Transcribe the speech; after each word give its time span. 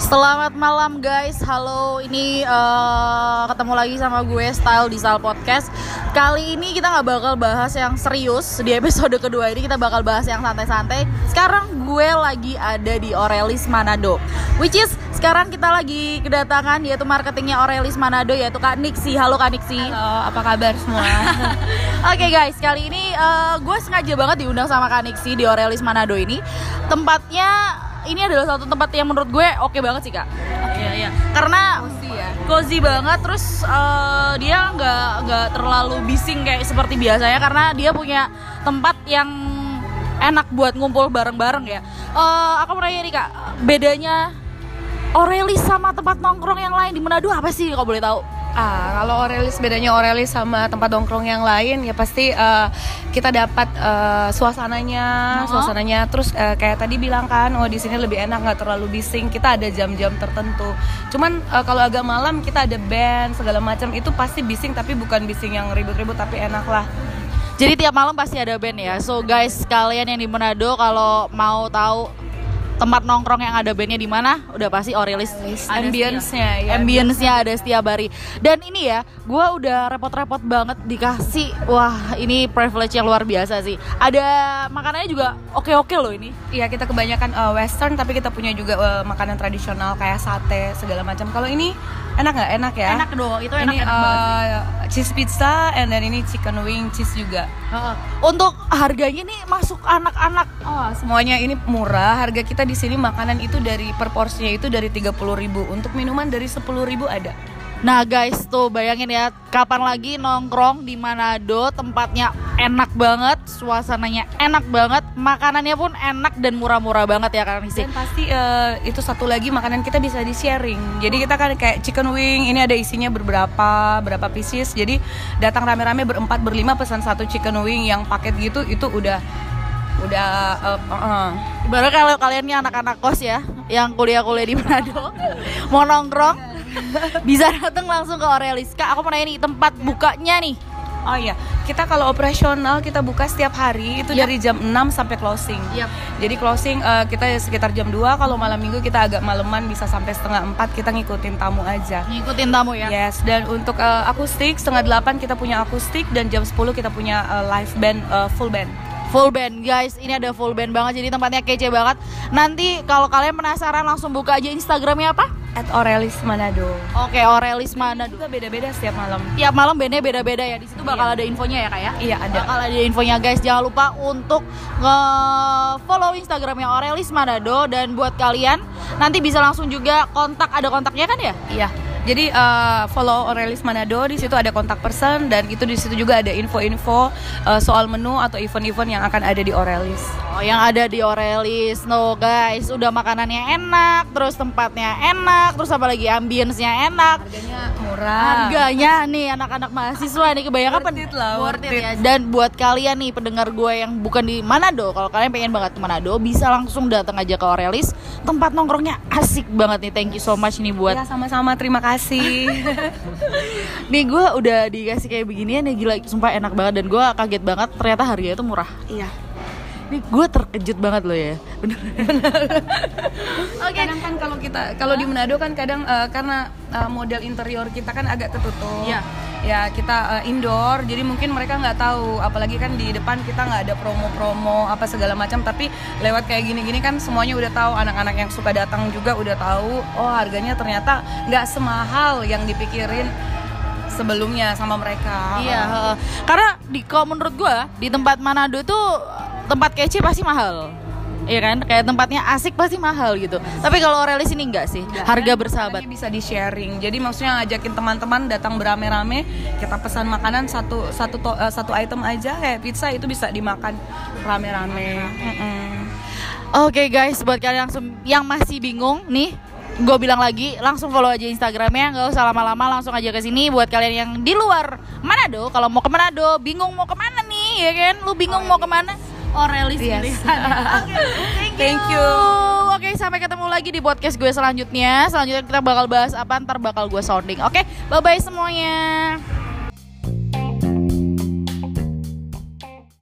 Selamat 0.00 0.56
malam 0.56 1.04
guys, 1.04 1.36
halo 1.44 2.00
ini 2.00 2.48
uh, 2.48 3.44
ketemu 3.52 3.72
lagi 3.76 3.96
sama 4.00 4.24
gue 4.24 4.48
Style 4.56 4.88
di 4.88 4.96
Style 4.96 5.20
Podcast. 5.20 5.68
Kali 6.16 6.56
ini 6.56 6.72
kita 6.72 6.88
nggak 6.96 7.04
bakal 7.04 7.36
bahas 7.36 7.76
yang 7.76 8.00
serius. 8.00 8.64
Di 8.64 8.72
episode 8.72 9.12
kedua 9.20 9.52
ini 9.52 9.68
kita 9.68 9.76
bakal 9.76 10.00
bahas 10.00 10.24
yang 10.24 10.40
santai-santai. 10.40 11.04
Sekarang 11.28 11.84
gue 11.84 12.08
lagi 12.16 12.56
ada 12.56 12.94
di 12.96 13.12
Aurelis 13.12 13.68
Manado 13.68 14.16
Which 14.56 14.72
is 14.72 14.88
sekarang 15.12 15.52
kita 15.52 15.68
lagi 15.68 16.24
kedatangan 16.24 16.80
yaitu 16.88 17.04
marketingnya 17.04 17.60
Aurelis 17.60 18.00
Manado 18.00 18.32
yaitu 18.32 18.56
Kak 18.56 18.80
Nixi 18.80 19.12
Halo 19.14 19.36
Kak 19.36 19.52
Nixi 19.52 19.78
Halo, 19.78 20.32
apa 20.32 20.40
kabar 20.40 20.72
semua? 20.80 21.04
Oke 22.02 22.18
okay 22.18 22.34
guys, 22.34 22.58
kali 22.58 22.90
ini 22.90 23.14
uh, 23.14 23.62
gue 23.62 23.78
sengaja 23.78 24.18
banget 24.18 24.42
diundang 24.42 24.66
sama 24.66 24.90
Kak 24.90 25.06
Nixi 25.06 25.38
di 25.38 25.46
Aurelis 25.46 25.78
Manado 25.86 26.18
ini 26.18 26.42
Tempatnya 26.90 27.78
ini 28.10 28.18
adalah 28.26 28.58
satu 28.58 28.66
tempat 28.66 28.90
yang 28.90 29.06
menurut 29.06 29.30
gue 29.30 29.46
oke 29.62 29.70
okay 29.70 29.78
banget 29.78 30.02
sih 30.02 30.10
kak. 30.10 30.26
Iya 30.74 30.90
iya. 30.98 31.08
Karena 31.30 31.78
cozy 31.86 32.10
ya. 32.10 32.28
Cozy 32.50 32.78
banget, 32.82 33.18
terus 33.22 33.62
uh, 33.62 34.34
dia 34.42 34.74
nggak 34.74 35.06
nggak 35.30 35.46
terlalu 35.54 36.02
bising 36.10 36.42
kayak 36.42 36.66
seperti 36.66 36.98
biasanya 36.98 37.38
karena 37.38 37.70
dia 37.70 37.94
punya 37.94 38.26
tempat 38.66 38.98
yang 39.06 39.30
enak 40.18 40.50
buat 40.50 40.74
ngumpul 40.74 41.06
bareng-bareng 41.06 41.70
ya. 41.70 41.86
Uh, 42.18 42.66
aku 42.66 42.74
mau 42.74 42.82
nanya 42.82 43.06
nih 43.06 43.14
kak, 43.14 43.28
bedanya 43.62 44.34
Aurelis 45.14 45.62
sama 45.62 45.94
tempat 45.94 46.18
nongkrong 46.18 46.58
yang 46.58 46.74
lain 46.74 46.98
di 46.98 46.98
Manado 46.98 47.30
apa 47.30 47.54
sih 47.54 47.70
kalau 47.70 47.86
boleh 47.86 48.02
tahu? 48.02 48.41
Ah, 48.52 49.00
kalau 49.00 49.24
Aurelis 49.24 49.56
bedanya 49.56 49.96
Aurelis 49.96 50.28
sama 50.28 50.68
tempat 50.68 50.92
nongkrong 50.92 51.24
yang 51.24 51.40
lain 51.40 51.88
ya 51.88 51.96
pasti 51.96 52.36
uh, 52.36 52.68
kita 53.08 53.32
dapat 53.32 53.64
uh, 53.80 54.28
suasananya, 54.28 55.06
uh-huh. 55.40 55.56
suasananya. 55.56 56.04
Terus 56.12 56.36
uh, 56.36 56.52
kayak 56.60 56.84
tadi 56.84 57.00
bilang 57.00 57.24
kan, 57.32 57.48
oh 57.56 57.64
di 57.64 57.80
sini 57.80 57.96
lebih 57.96 58.20
enak 58.20 58.44
nggak 58.44 58.60
terlalu 58.60 59.00
bising. 59.00 59.32
Kita 59.32 59.56
ada 59.56 59.72
jam-jam 59.72 60.12
tertentu. 60.20 60.68
Cuman 61.08 61.40
uh, 61.48 61.64
kalau 61.64 61.80
agak 61.80 62.04
malam 62.04 62.44
kita 62.44 62.68
ada 62.68 62.76
band 62.76 63.40
segala 63.40 63.56
macam 63.56 63.88
itu 63.96 64.12
pasti 64.12 64.44
bising 64.44 64.76
tapi 64.76 64.92
bukan 65.00 65.24
bising 65.24 65.56
yang 65.56 65.72
ribut-ribut 65.72 66.20
tapi 66.20 66.36
enak 66.36 66.68
lah. 66.68 66.84
Jadi 67.56 67.80
tiap 67.80 67.96
malam 67.96 68.12
pasti 68.12 68.36
ada 68.36 68.60
band 68.60 68.76
ya. 68.76 69.00
So 69.00 69.24
guys, 69.24 69.64
kalian 69.64 70.12
yang 70.12 70.20
di 70.20 70.28
Manado 70.28 70.76
kalau 70.76 71.32
mau 71.32 71.72
tahu 71.72 72.21
tempat 72.76 73.02
nongkrong 73.04 73.42
yang 73.42 73.54
ada 73.56 73.72
bandnya 73.72 73.98
di 73.98 74.08
mana? 74.08 74.40
Udah 74.52 74.68
pasti 74.72 74.92
Aurelis 74.96 75.32
ambience-nya 75.68 76.50
ya, 76.64 76.70
ambience-nya 76.78 77.32
ada 77.44 77.52
setiap 77.54 77.84
hari. 77.86 78.08
Dan 78.40 78.60
ini 78.64 78.88
ya 78.88 79.04
gue 79.04 79.44
udah 79.62 79.92
repot-repot 79.92 80.42
banget 80.42 80.78
dikasih 80.86 81.52
wah 81.68 82.14
ini 82.18 82.48
privilege 82.50 82.94
yang 82.96 83.06
luar 83.06 83.22
biasa 83.22 83.62
sih. 83.62 83.76
Ada 83.98 84.66
makanannya 84.72 85.08
juga 85.08 85.36
oke-oke 85.54 85.96
loh 85.98 86.12
ini. 86.12 86.32
Iya 86.50 86.68
kita 86.68 86.88
kebanyakan 86.88 87.30
uh, 87.32 87.52
western 87.56 87.94
tapi 87.94 88.16
kita 88.18 88.28
punya 88.32 88.52
juga 88.56 88.74
uh, 88.78 89.02
makanan 89.06 89.36
tradisional 89.36 89.94
kayak 89.96 90.20
sate 90.20 90.76
segala 90.76 91.06
macam. 91.06 91.28
Kalau 91.30 91.48
ini 91.48 91.72
enak 92.20 92.32
nggak? 92.34 92.50
Enak 92.60 92.74
ya? 92.76 92.90
Enak 92.98 93.10
dong 93.14 93.40
itu 93.40 93.54
enak, 93.54 93.74
ini, 93.74 93.76
enak 93.82 93.94
uh, 93.94 94.02
banget 94.02 94.82
cheese 94.92 95.08
pizza 95.16 95.72
and 95.72 95.88
then 95.88 96.04
ini 96.04 96.20
chicken 96.28 96.60
wing 96.60 96.92
cheese 96.92 97.16
juga. 97.16 97.48
Uh, 97.72 97.96
untuk 98.20 98.52
harganya 98.68 99.24
nih 99.24 99.40
masuk 99.48 99.80
anak-anak. 99.88 100.44
Oh 100.68 100.92
semuanya 100.92 101.40
ini 101.40 101.56
murah. 101.64 102.20
Harga 102.20 102.44
kita 102.44 102.68
di 102.68 102.76
sini 102.76 103.00
makanan 103.00 103.40
itu 103.40 103.56
dari 103.64 103.88
per 103.96 104.12
porsinya 104.12 104.52
itu 104.52 104.68
dari 104.68 104.92
30.000 104.92 105.16
untuk 105.72 105.90
minuman 105.96 106.28
dari 106.28 106.44
10.000 106.44 106.60
ada 107.08 107.32
Nah 107.82 108.06
guys 108.06 108.46
tuh 108.46 108.70
bayangin 108.70 109.10
ya 109.10 109.34
kapan 109.50 109.82
lagi 109.82 110.14
nongkrong 110.14 110.86
di 110.86 110.94
Manado 110.94 111.66
tempatnya 111.74 112.30
enak 112.54 112.94
banget, 112.94 113.42
suasananya 113.50 114.30
enak 114.38 114.62
banget, 114.70 115.02
makanannya 115.18 115.74
pun 115.74 115.90
enak 115.98 116.38
dan 116.38 116.62
murah-murah 116.62 117.10
banget 117.10 117.34
ya 117.34 117.42
kan 117.42 117.66
sih. 117.66 117.82
Dan 117.82 117.90
pasti 117.90 118.30
uh, 118.30 118.78
itu 118.86 119.02
satu 119.02 119.26
lagi 119.26 119.50
makanan 119.50 119.82
kita 119.82 119.98
bisa 119.98 120.22
di 120.22 120.30
sharing. 120.30 121.02
Jadi 121.02 121.26
kita 121.26 121.34
kan 121.34 121.58
kayak 121.58 121.82
chicken 121.82 122.14
wing 122.14 122.54
ini 122.54 122.62
ada 122.62 122.78
isinya 122.78 123.10
beberapa 123.10 123.98
berapa 123.98 124.30
pieces. 124.30 124.78
Jadi 124.78 125.02
datang 125.42 125.66
rame-rame 125.66 126.06
berempat 126.06 126.38
berlima 126.38 126.78
pesan 126.78 127.02
satu 127.02 127.26
chicken 127.26 127.66
wing 127.66 127.90
yang 127.90 128.06
paket 128.06 128.38
gitu 128.38 128.62
itu 128.62 128.86
udah 128.86 129.18
udah 130.06 130.28
uh, 130.58 130.80
uh. 130.90 131.30
baru 131.70 131.88
kalau 131.94 132.14
kalian 132.18 132.42
nih 132.42 132.56
anak-anak 132.58 132.98
kos 132.98 133.22
ya 133.22 133.38
yang 133.70 133.94
kuliah-kuliah 133.94 134.46
di 134.50 134.58
Manado 134.58 135.14
mau 135.72 135.86
nongkrong 135.86 136.51
bisa 137.28 137.50
datang 137.58 137.86
langsung 137.86 138.16
ke 138.16 138.26
Aurelis 138.26 138.72
kak 138.76 138.92
aku 138.92 139.00
mau 139.04 139.10
nanya 139.12 139.26
nih 139.28 139.38
tempat 139.40 139.72
bukanya 139.80 140.36
nih 140.40 140.56
Oh 141.02 141.18
iya, 141.18 141.34
kita 141.66 141.82
kalau 141.90 142.06
operasional 142.14 142.78
kita 142.78 143.02
buka 143.02 143.26
setiap 143.26 143.50
hari 143.58 144.06
itu 144.06 144.14
yep. 144.14 144.22
dari 144.22 144.38
jam 144.38 144.54
6 144.54 144.70
sampai 144.94 145.18
closing. 145.18 145.58
Yep. 145.74 145.90
Jadi 146.22 146.34
closing 146.38 146.78
uh, 146.78 147.02
kita 147.10 147.26
sekitar 147.42 147.74
jam 147.74 147.90
2, 147.90 148.22
kalau 148.22 148.38
malam 148.38 148.62
minggu 148.62 148.78
kita 148.78 149.10
agak 149.10 149.18
maleman 149.18 149.66
bisa 149.66 149.90
sampai 149.90 150.14
setengah 150.14 150.54
4 150.54 150.78
kita 150.78 150.94
ngikutin 150.94 151.42
tamu 151.42 151.66
aja. 151.66 152.06
Ngikutin 152.06 152.48
tamu 152.54 152.78
ya. 152.78 152.86
Yes, 152.86 153.18
dan 153.26 153.50
untuk 153.50 153.82
uh, 153.82 154.06
akustik 154.06 154.62
setengah 154.62 154.86
8 154.86 155.18
kita 155.18 155.34
punya 155.34 155.66
akustik 155.66 156.06
dan 156.14 156.30
jam 156.30 156.46
10 156.46 156.54
kita 156.70 156.86
punya 156.94 157.26
uh, 157.26 157.50
live 157.50 157.74
band 157.82 157.98
uh, 158.06 158.30
full 158.38 158.46
band 158.46 158.70
full 159.10 159.28
band 159.28 159.60
guys 159.60 160.00
ini 160.00 160.16
ada 160.16 160.32
full 160.32 160.56
band 160.56 160.72
banget 160.72 161.04
jadi 161.04 161.12
tempatnya 161.12 161.44
kece 161.44 161.68
banget 161.68 162.00
nanti 162.32 162.80
kalau 162.88 163.12
kalian 163.12 163.36
penasaran 163.36 163.84
langsung 163.84 164.08
buka 164.08 164.40
aja 164.40 164.48
instagramnya 164.48 165.12
apa 165.12 165.41
at 165.54 165.66
Aurelis 165.72 166.16
Manado. 166.24 166.68
Oke, 166.96 167.20
okay, 167.20 167.22
Aurelis 167.24 167.76
Manado. 167.76 168.12
Juga 168.16 168.28
beda-beda 168.28 168.72
setiap 168.72 168.96
malam. 168.96 169.20
Tiap 169.36 169.52
malam 169.52 169.74
bandnya 169.76 170.00
beda-beda 170.00 170.44
ya. 170.44 170.56
Di 170.56 170.66
situ 170.68 170.80
bakal 170.80 171.12
iya. 171.12 171.14
ada 171.16 171.22
infonya 171.24 171.58
ya, 171.60 171.68
Kak 171.68 171.80
ya? 171.80 171.92
Iya, 172.00 172.16
ada. 172.20 172.38
Bakal 172.44 172.58
ada 172.68 172.78
infonya, 172.80 173.16
guys. 173.20 173.40
Jangan 173.44 173.62
lupa 173.68 173.86
untuk 174.00 174.42
nge-follow 174.80 176.12
Instagramnya 176.16 176.68
Aurelis 176.68 177.10
Manado 177.12 177.68
dan 177.68 177.92
buat 177.92 178.16
kalian 178.16 178.64
nanti 178.96 179.20
bisa 179.20 179.40
langsung 179.40 179.68
juga 179.68 180.08
kontak 180.10 180.48
ada 180.52 180.68
kontaknya 180.68 181.06
kan 181.08 181.18
ya? 181.20 181.34
Iya 181.52 181.68
jadi 182.02 182.34
uh, 182.34 182.90
follow 182.90 183.30
Aurelis 183.30 183.62
Manado 183.62 184.02
di 184.10 184.18
situ 184.18 184.34
ada 184.34 184.50
kontak 184.50 184.82
person 184.82 185.30
dan 185.30 185.46
itu 185.46 185.62
di 185.62 185.78
situ 185.78 185.94
juga 185.94 186.18
ada 186.18 186.34
info-info 186.34 187.14
uh, 187.46 187.60
soal 187.62 187.86
menu 187.86 188.18
atau 188.18 188.42
event-event 188.42 188.90
yang 188.90 189.02
akan 189.06 189.22
ada 189.22 189.38
di 189.38 189.54
Aurelis. 189.54 190.02
Oh, 190.32 190.42
yang 190.42 190.58
ada 190.58 190.88
di 190.90 190.98
Aurelis. 191.00 191.86
No, 191.86 192.18
guys, 192.18 192.68
udah 192.72 192.90
makanannya 192.90 193.56
enak, 193.56 194.10
terus 194.16 194.34
tempatnya 194.34 194.96
enak, 195.12 195.54
terus 195.60 195.70
apa 195.70 195.86
lagi 195.92 196.08
ambience-nya 196.08 196.88
enak. 196.90 197.22
Harganya 197.22 197.62
murah. 197.78 198.24
Harganya 198.48 198.92
nih 199.06 199.26
anak-anak 199.38 199.70
mahasiswa 199.70 200.26
nih 200.32 200.44
kebanyakan 200.48 200.80
worth 200.82 201.00
it 201.00 201.12
lah, 201.14 201.32
worth 201.38 201.64
it. 201.64 201.72
ya. 201.72 201.90
Dan 202.00 202.32
buat 202.32 202.52
kalian 202.56 202.98
nih 202.98 203.10
pendengar 203.14 203.52
gue 203.52 203.72
yang 203.84 204.00
bukan 204.00 204.24
di 204.24 204.40
Manado, 204.42 204.90
kalau 204.96 205.12
kalian 205.12 205.30
pengen 205.30 205.52
banget 205.52 205.76
ke 205.76 205.80
Manado, 205.80 206.16
bisa 206.18 206.48
langsung 206.48 206.88
datang 206.88 207.14
aja 207.20 207.36
ke 207.36 207.46
Aurelis. 207.46 207.92
Tempat 208.24 208.56
nongkrongnya 208.56 208.98
asik 209.12 209.46
banget 209.52 209.88
nih. 209.88 209.92
Thank 209.92 210.16
you 210.16 210.22
so 210.22 210.34
much 210.34 210.58
nih 210.58 210.72
buat. 210.72 210.96
Ya, 210.96 211.04
sama-sama. 211.04 211.54
Terima 211.54 211.78
kasih 211.78 211.92
kasih 211.92 212.34
nih 213.92 214.02
gue 214.08 214.24
udah 214.40 214.60
dikasih 214.72 215.08
kayak 215.12 215.26
beginian 215.28 215.68
ya 215.68 215.74
gila 215.76 215.94
sumpah 216.08 216.32
enak 216.32 216.52
banget 216.56 216.82
dan 216.82 216.86
gue 216.88 217.04
kaget 217.20 217.42
banget 217.44 217.68
ternyata 217.76 218.02
harganya 218.08 218.34
itu 218.40 218.44
murah 218.44 218.70
iya 218.88 219.08
Nih 219.92 220.00
gue 220.00 220.26
terkejut 220.32 220.78
banget 220.80 221.02
loh 221.04 221.18
ya. 221.18 221.34
Bener. 221.60 221.76
Oke. 223.60 223.76
Okay. 223.76 223.84
Kadang 223.84 224.00
kan 224.00 224.14
kalau 224.16 224.36
kita 224.40 224.62
kalau 224.80 224.94
di 224.96 225.04
Manado 225.04 225.36
kan 225.36 225.52
kadang 225.52 225.84
uh, 225.84 226.08
karena 226.08 226.48
uh, 226.72 226.88
model 226.88 227.20
interior 227.20 227.68
kita 227.68 227.92
kan 227.92 228.08
agak 228.08 228.32
ketutup. 228.32 228.88
Iya. 228.88 229.04
Ya 229.44 229.68
kita 229.68 229.96
uh, 230.16 230.22
indoor 230.24 230.88
jadi 230.88 231.04
mungkin 231.04 231.36
mereka 231.36 231.60
nggak 231.60 231.76
tahu. 231.76 232.24
Apalagi 232.24 232.56
kan 232.56 232.72
di 232.80 232.96
depan 232.96 233.20
kita 233.20 233.44
nggak 233.44 233.68
ada 233.68 233.74
promo-promo 233.76 234.64
apa 234.64 234.88
segala 234.88 235.12
macam. 235.12 235.44
Tapi 235.44 235.68
lewat 236.00 236.24
kayak 236.24 236.48
gini-gini 236.48 236.80
kan 236.80 236.96
semuanya 236.96 237.36
udah 237.36 237.52
tahu. 237.52 237.76
Anak-anak 237.76 238.16
yang 238.16 238.30
suka 238.32 238.56
datang 238.56 238.88
juga 238.96 239.12
udah 239.12 239.36
tahu 239.36 239.84
oh 240.00 240.08
harganya 240.08 240.56
ternyata 240.56 241.04
nggak 241.28 241.44
semahal 241.44 242.24
yang 242.24 242.48
dipikirin 242.48 243.12
sebelumnya 243.92 244.56
sama 244.56 244.80
mereka. 244.80 245.36
Iya 245.44 245.60
uh, 245.68 245.94
karena 246.24 246.56
di 246.72 246.80
kalau 246.80 247.12
menurut 247.12 247.36
gue 247.36 247.56
di 247.76 247.92
tempat 247.92 248.16
Manado 248.24 248.64
tuh 248.64 249.20
tempat 249.50 249.70
kece 249.74 249.98
pasti 250.02 250.22
mahal 250.22 250.70
Iya 251.22 251.38
kan, 251.38 251.62
kayak 251.62 251.86
tempatnya 251.86 252.20
asik 252.34 252.58
pasti 252.58 252.74
mahal 252.82 253.14
gitu. 253.14 253.38
Tapi 253.38 253.78
kalau 253.78 254.02
Aurelis 254.02 254.34
ini 254.34 254.50
enggak 254.50 254.66
sih, 254.66 254.82
enggak, 254.82 255.06
harga 255.06 255.32
bersahabat. 255.38 255.86
Bisa 255.86 256.10
di 256.10 256.18
sharing. 256.18 256.82
Jadi 256.82 256.98
maksudnya 256.98 257.38
ngajakin 257.38 257.72
teman-teman 257.78 258.26
datang 258.26 258.58
berame-rame, 258.58 259.22
kita 259.62 259.78
pesan 259.78 260.10
makanan 260.10 260.50
satu 260.50 260.90
satu 260.90 261.22
to, 261.22 261.30
uh, 261.30 261.46
satu 261.46 261.70
item 261.78 262.02
aja 262.02 262.34
kayak 262.42 262.58
pizza 262.58 262.90
itu 262.90 263.06
bisa 263.06 263.30
dimakan 263.30 263.78
rame-rame. 264.26 264.98
Oke 266.52 266.84
okay, 266.84 266.86
guys, 266.90 267.22
buat 267.22 267.38
kalian 267.38 267.70
langsung 267.70 267.94
yang 268.02 268.26
masih 268.26 268.58
bingung 268.58 269.06
nih, 269.06 269.38
gue 269.78 269.96
bilang 270.02 270.18
lagi 270.20 270.58
langsung 270.60 270.92
follow 270.92 271.08
aja 271.08 271.24
Instagramnya 271.24 271.96
nggak 271.96 272.06
usah 272.12 272.28
lama-lama 272.28 272.76
langsung 272.76 272.92
aja 272.92 273.08
ke 273.08 273.24
sini 273.24 273.48
buat 273.48 273.72
kalian 273.72 273.94
yang 273.94 274.10
di 274.20 274.36
luar 274.36 274.76
Manado 275.00 275.48
kalau 275.48 275.72
mau 275.72 275.80
ke 275.80 275.88
Manado 275.88 276.36
bingung 276.44 276.76
mau 276.76 276.84
ke 276.84 276.92
mana 276.92 277.24
nih 277.24 277.50
ya 277.56 277.72
kan 277.72 277.94
lu 278.04 278.12
bingung 278.12 278.44
oh, 278.44 278.48
mau 278.52 278.60
ke 278.60 278.68
mana 278.68 278.92
Aurelis 279.32 279.80
yes. 279.80 280.04
Oke, 280.04 280.92
okay, 280.92 281.08
thank, 281.40 281.54
thank 281.56 281.82
you. 281.88 282.08
Oke, 282.72 282.88
okay, 282.88 282.92
sampai 283.00 283.16
ketemu 283.16 283.48
lagi 283.48 283.72
di 283.72 283.80
podcast 283.80 284.20
gue 284.20 284.28
selanjutnya. 284.28 285.08
Selanjutnya 285.08 285.44
kita 285.44 285.60
bakal 285.64 285.88
bahas 285.88 286.12
apa 286.12 286.36
ntar 286.44 286.60
bakal 286.60 286.88
gue 286.92 287.00
sounding. 287.00 287.40
Oke, 287.40 287.60
okay, 287.60 287.64
bye 287.88 288.04
bye 288.04 288.20
semuanya. 288.20 289.16